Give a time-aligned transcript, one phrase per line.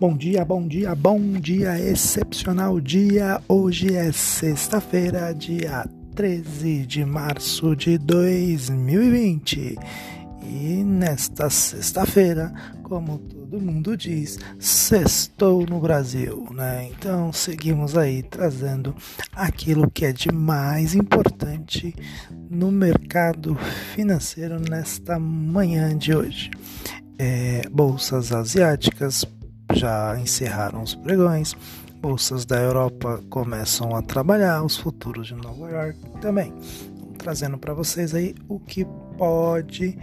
[0.00, 3.38] Bom dia, bom dia, bom dia, excepcional dia.
[3.46, 9.76] Hoje é sexta-feira, dia 13 de março de 2020.
[10.42, 12.50] E nesta sexta-feira,
[12.82, 16.88] como todo mundo diz, sextou no Brasil, né?
[16.88, 18.96] Então seguimos aí trazendo
[19.34, 21.94] aquilo que é de mais importante
[22.48, 23.54] no mercado
[23.94, 26.50] financeiro nesta manhã de hoje.
[27.18, 29.26] É, bolsas asiáticas
[29.74, 31.54] já encerraram os pregões,
[32.00, 36.52] bolsas da Europa começam a trabalhar, os futuros de Nova York também.
[37.18, 38.86] Trazendo para vocês aí o que
[39.18, 39.98] pode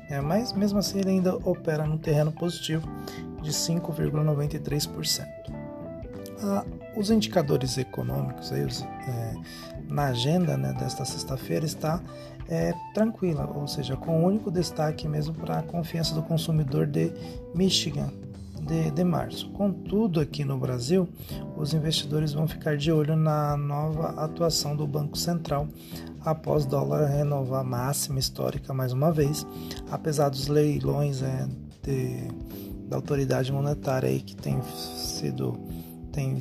[0.09, 2.87] É, mas mesmo assim ele ainda opera no terreno positivo
[3.41, 5.25] de 5,93%.
[6.41, 9.33] Ah, os indicadores econômicos aí, os, é,
[9.87, 12.01] na agenda né, desta sexta-feira está
[12.49, 17.11] é, tranquila, ou seja, com o único destaque mesmo para a confiança do consumidor de
[17.55, 18.11] Michigan
[18.61, 19.49] de, de março.
[19.51, 21.07] Contudo, aqui no Brasil,
[21.57, 25.67] os investidores vão ficar de olho na nova atuação do Banco Central
[26.25, 29.45] após dólar renovar máxima histórica mais uma vez,
[29.91, 31.47] apesar dos leilões é,
[31.81, 32.27] de,
[32.87, 34.61] da autoridade monetária aí que tem
[34.95, 35.59] sido
[36.11, 36.37] tem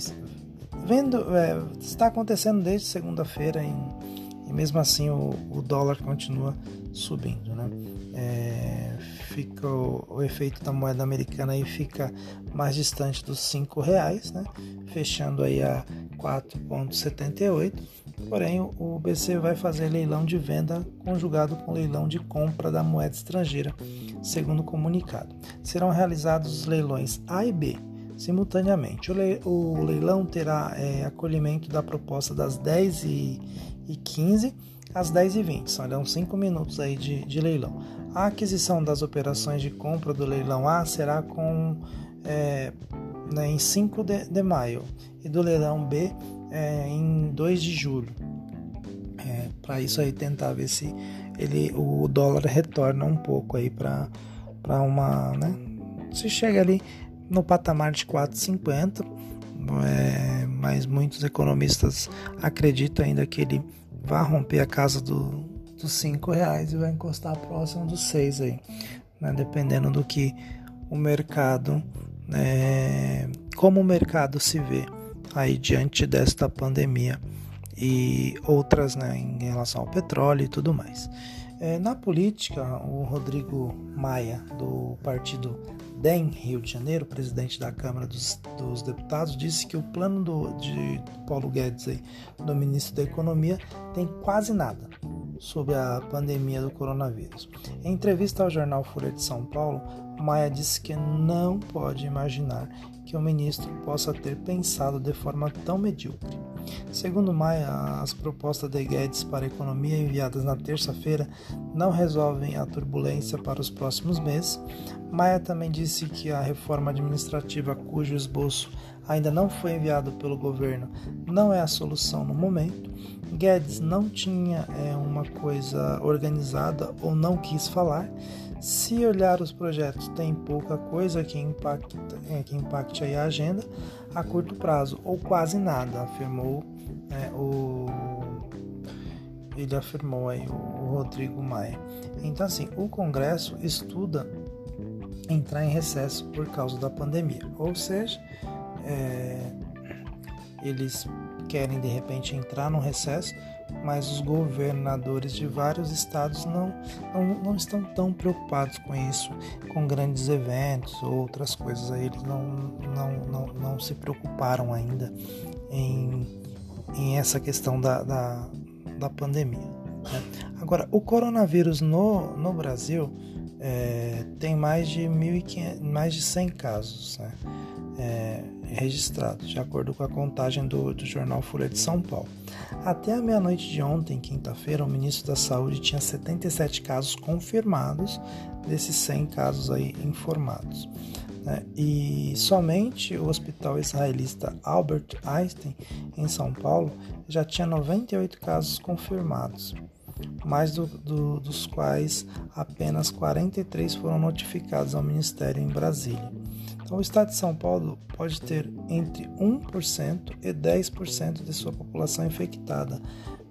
[0.86, 6.54] vendo é, está acontecendo desde segunda-feira e mesmo assim o, o, dólar continua
[6.92, 7.70] subindo, né?
[8.14, 8.98] É,
[9.32, 12.12] fica o, o, efeito da moeda americana aí fica
[12.54, 14.44] mais distante dos cinco reais, né?
[14.88, 15.84] Fechando aí a
[16.18, 17.72] 4,78
[18.28, 23.14] Porém, o BC vai fazer leilão de venda conjugado com leilão de compra da moeda
[23.14, 23.74] estrangeira,
[24.22, 25.34] segundo o comunicado.
[25.62, 27.91] Serão realizados os leilões A e B
[28.22, 29.10] simultaneamente.
[29.44, 34.54] O, leilão terá é, acolhimento da proposta das 10h15
[34.94, 37.82] às 10h20, serão 5 minutos aí de, de, leilão.
[38.14, 41.76] A aquisição das operações de compra do leilão A será com,
[42.24, 42.72] é,
[43.32, 44.82] né, em 5 de, de, maio
[45.24, 46.12] e do leilão B
[46.50, 48.12] é, em 2 de julho.
[49.18, 50.94] É, para isso aí tentar ver se
[51.38, 54.08] ele, o dólar retorna um pouco aí para
[54.68, 55.54] uma, né?
[56.12, 56.82] Se chega ali
[57.28, 59.04] no patamar de 4,50,
[59.84, 62.10] é, mas muitos economistas
[62.42, 63.62] acreditam ainda que ele
[64.04, 65.44] vai romper a casa do,
[65.80, 68.60] dos 5 reais e vai encostar próximo dos 6 aí,
[69.20, 69.32] né?
[69.32, 70.34] dependendo do que
[70.90, 71.82] o mercado,
[72.32, 74.84] é, como o mercado se vê
[75.34, 77.18] aí diante desta pandemia
[77.76, 81.08] e outras né, em relação ao petróleo e tudo mais.
[81.60, 85.58] É, na política, o Rodrigo Maia, do partido
[86.02, 90.52] DEM, Rio de Janeiro, presidente da Câmara dos, dos Deputados, disse que o plano do,
[90.58, 92.02] de Paulo Guedes, aí,
[92.44, 93.56] do ministro da Economia,
[93.94, 94.90] tem quase nada
[95.38, 97.48] sobre a pandemia do coronavírus.
[97.84, 99.80] Em entrevista ao jornal Folha de São Paulo,
[100.20, 102.68] Maia disse que não pode imaginar
[103.06, 106.36] que o ministro possa ter pensado de forma tão medíocre.
[106.92, 107.68] Segundo Maia,
[108.02, 111.28] as propostas de Guedes para a economia enviadas na terça-feira
[111.74, 114.60] não resolvem a turbulência para os próximos meses.
[115.10, 118.70] Maia também disse que a reforma administrativa, cujo esboço
[119.06, 120.88] ainda não foi enviado pelo governo,
[121.26, 122.90] não é a solução no momento.
[123.32, 128.08] Guedes não tinha é, uma coisa organizada ou não quis falar.
[128.60, 131.96] Se olhar os projetos, tem pouca coisa que impacte,
[132.30, 133.64] é, que impacte a agenda
[134.14, 136.62] a curto prazo, ou quase nada, afirmou
[137.10, 137.86] é, o
[139.56, 141.78] ele afirmou aí o Rodrigo Maia.
[142.22, 144.26] Então assim, o Congresso estuda
[145.28, 148.20] entrar em recesso por causa da pandemia, ou seja,
[148.84, 149.52] é,
[150.62, 151.06] eles
[151.48, 153.34] querem de repente entrar no recesso
[153.84, 156.72] mas os governadores de vários estados não,
[157.12, 159.30] não, não estão tão preocupados com isso,
[159.72, 161.90] com grandes eventos ou outras coisas.
[161.90, 162.42] Aí eles não,
[162.94, 165.12] não, não, não se preocuparam ainda
[165.70, 166.26] em,
[166.94, 168.48] em essa questão da, da,
[168.98, 169.58] da pandemia.
[169.58, 170.22] Né?
[170.60, 173.12] Agora, o coronavírus no, no Brasil
[173.58, 177.18] é, tem mais de, 1.500, mais de 100 casos.
[177.18, 177.32] Né?
[177.98, 182.28] É, registrados, de acordo com a contagem do, do jornal Folha de São Paulo.
[182.84, 188.20] Até a meia-noite de ontem, quinta-feira, o ministro da Saúde tinha 77 casos confirmados
[188.66, 190.88] desses 100 casos aí informados.
[191.44, 191.62] Né?
[191.76, 195.76] E somente o hospital israelita Albert Einstein,
[196.16, 196.92] em São Paulo,
[197.28, 199.74] já tinha 98 casos confirmados,
[200.44, 206.30] mais do, do, dos quais apenas 43 foram notificados ao Ministério em Brasília.
[206.82, 212.26] Então, o estado de São Paulo pode ter entre 1% e 10% de sua população
[212.26, 213.00] infectada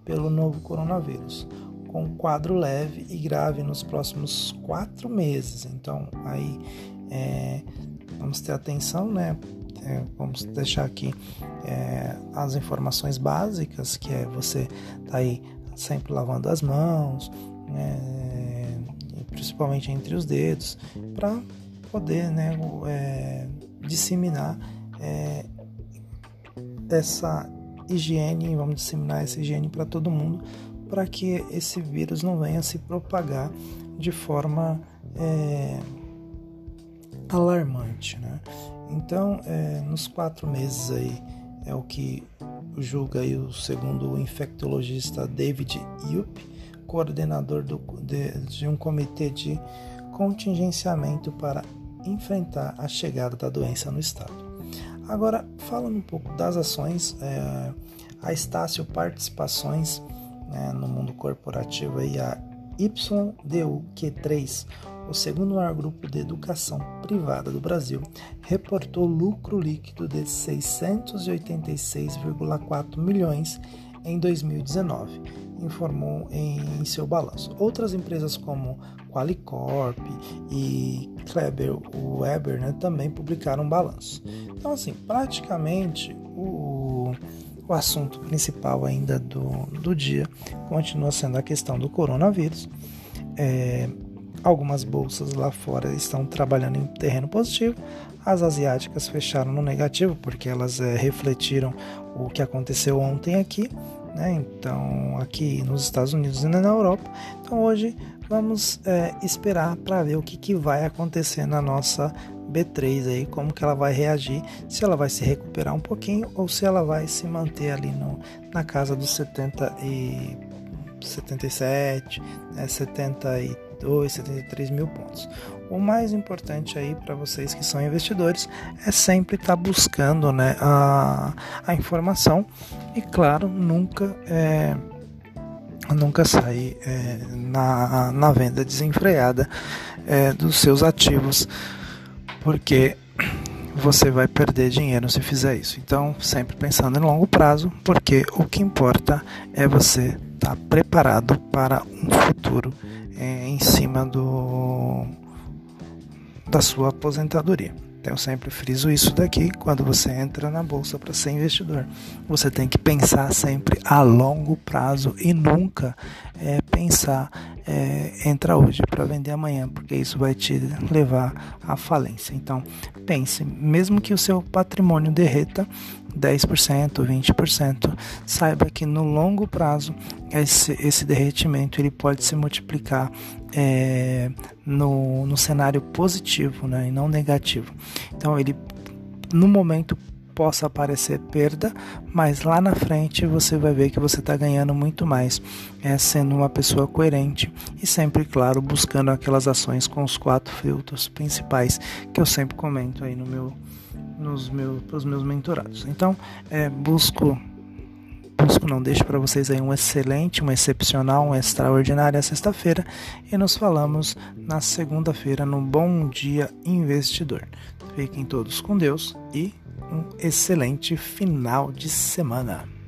[0.05, 1.47] pelo novo coronavírus,
[1.87, 5.65] com quadro leve e grave nos próximos quatro meses.
[5.65, 6.59] Então, aí
[7.09, 7.61] é,
[8.19, 9.37] vamos ter atenção, né?
[9.83, 11.13] É, vamos deixar aqui
[11.65, 14.67] é, as informações básicas, que é você
[15.09, 15.41] tá aí
[15.75, 17.31] sempre lavando as mãos,
[17.67, 18.77] né,
[19.27, 20.77] principalmente entre os dedos,
[21.15, 21.41] para
[21.91, 22.57] poder né,
[22.87, 23.47] é,
[23.81, 24.57] disseminar
[24.99, 25.45] é,
[26.89, 27.49] essa
[27.89, 30.43] higiene, vamos disseminar essa higiene para todo mundo,
[30.89, 33.51] para que esse vírus não venha se propagar
[33.97, 34.79] de forma
[35.15, 35.79] é,
[37.29, 38.17] alarmante.
[38.19, 38.39] Né?
[38.89, 41.21] Então, é, nos quatro meses aí,
[41.65, 42.23] é o que
[42.77, 45.79] julga aí o segundo infectologista David
[46.09, 46.49] Yupp,
[46.87, 49.59] coordenador do, de, de um comitê de
[50.11, 51.63] contingenciamento para
[52.05, 54.51] enfrentar a chegada da doença no estado.
[55.07, 57.73] Agora, falando um pouco das ações, é,
[58.21, 59.99] a Estácio Participações
[60.49, 62.37] né, no mundo corporativo e a
[62.79, 64.67] YDUQ3,
[65.09, 68.01] o segundo maior grupo de educação privada do Brasil,
[68.41, 73.59] reportou lucro líquido de 686,4 milhões
[74.05, 75.21] em 2019,
[75.59, 77.53] informou em seu balanço.
[77.59, 78.79] Outras empresas como
[79.11, 79.97] Qualicorp
[80.49, 84.23] e Kleber Weber né, também publicaram um balanço.
[84.57, 87.13] Então, assim, praticamente o,
[87.67, 90.27] o assunto principal ainda do, do dia
[90.67, 92.69] continua sendo a questão do coronavírus.
[93.37, 93.89] É,
[94.43, 97.75] algumas bolsas lá fora estão trabalhando em terreno positivo,
[98.25, 101.73] as asiáticas fecharam no negativo porque elas é, refletiram
[102.15, 103.69] o que aconteceu ontem aqui
[104.15, 104.31] né?
[104.33, 107.09] Então, aqui nos Estados Unidos e na Europa.
[107.41, 107.95] Então, hoje
[108.27, 112.13] vamos é, esperar para ver o que, que vai acontecer na nossa
[112.51, 116.47] B3 aí, como que ela vai reagir, se ela vai se recuperar um pouquinho ou
[116.47, 118.19] se ela vai se manter ali no,
[118.53, 120.37] na casa dos 70 e
[121.01, 122.21] 77,
[122.53, 125.29] né, 72, 73 mil pontos.
[125.71, 128.49] O mais importante aí para vocês que são investidores
[128.85, 131.31] é sempre estar tá buscando né, a,
[131.65, 132.45] a informação
[132.93, 134.75] e, claro, nunca é,
[135.95, 139.47] nunca sair é, na, na venda desenfreada
[140.05, 141.47] é, dos seus ativos,
[142.41, 142.97] porque
[143.73, 145.79] você vai perder dinheiro se fizer isso.
[145.79, 149.23] Então, sempre pensando em longo prazo, porque o que importa
[149.53, 152.73] é você estar tá preparado para um futuro
[153.17, 155.20] é, em cima do
[156.51, 157.73] da sua aposentadoria.
[158.01, 161.85] Então, eu sempre friso isso daqui quando você entra na bolsa para ser investidor.
[162.27, 165.95] Você tem que pensar sempre a longo prazo e nunca
[166.41, 167.29] é, pensar
[167.67, 172.33] é, entra hoje para vender amanhã, porque isso vai te levar à falência.
[172.33, 172.63] Então,
[173.05, 175.67] pense, mesmo que o seu patrimônio derreta
[176.17, 179.93] 10%, 20%, saiba que no longo prazo
[180.31, 183.11] esse, esse derretimento ele pode se multiplicar
[183.53, 184.31] é,
[184.65, 187.73] no, no cenário positivo né, e não negativo.
[188.13, 188.55] Então, ele
[189.33, 189.97] no momento
[190.33, 191.73] possa aparecer perda,
[192.13, 195.41] mas lá na frente você vai ver que você está ganhando muito mais,
[195.83, 201.07] é, sendo uma pessoa coerente e sempre, claro, buscando aquelas ações com os quatro filtros
[201.07, 201.79] principais
[202.13, 203.53] que eu sempre comento aí no meu,
[204.17, 205.85] nos meus, pros meus mentorados.
[205.87, 206.15] Então,
[206.49, 207.37] é, busco
[208.43, 212.83] busco não deixo para vocês aí um excelente, um excepcional, um extraordinária sexta-feira
[213.31, 217.47] e nos falamos na segunda-feira no Bom Dia Investidor.
[217.95, 219.53] Fiquem todos com Deus e
[219.91, 222.80] um excelente final de semana.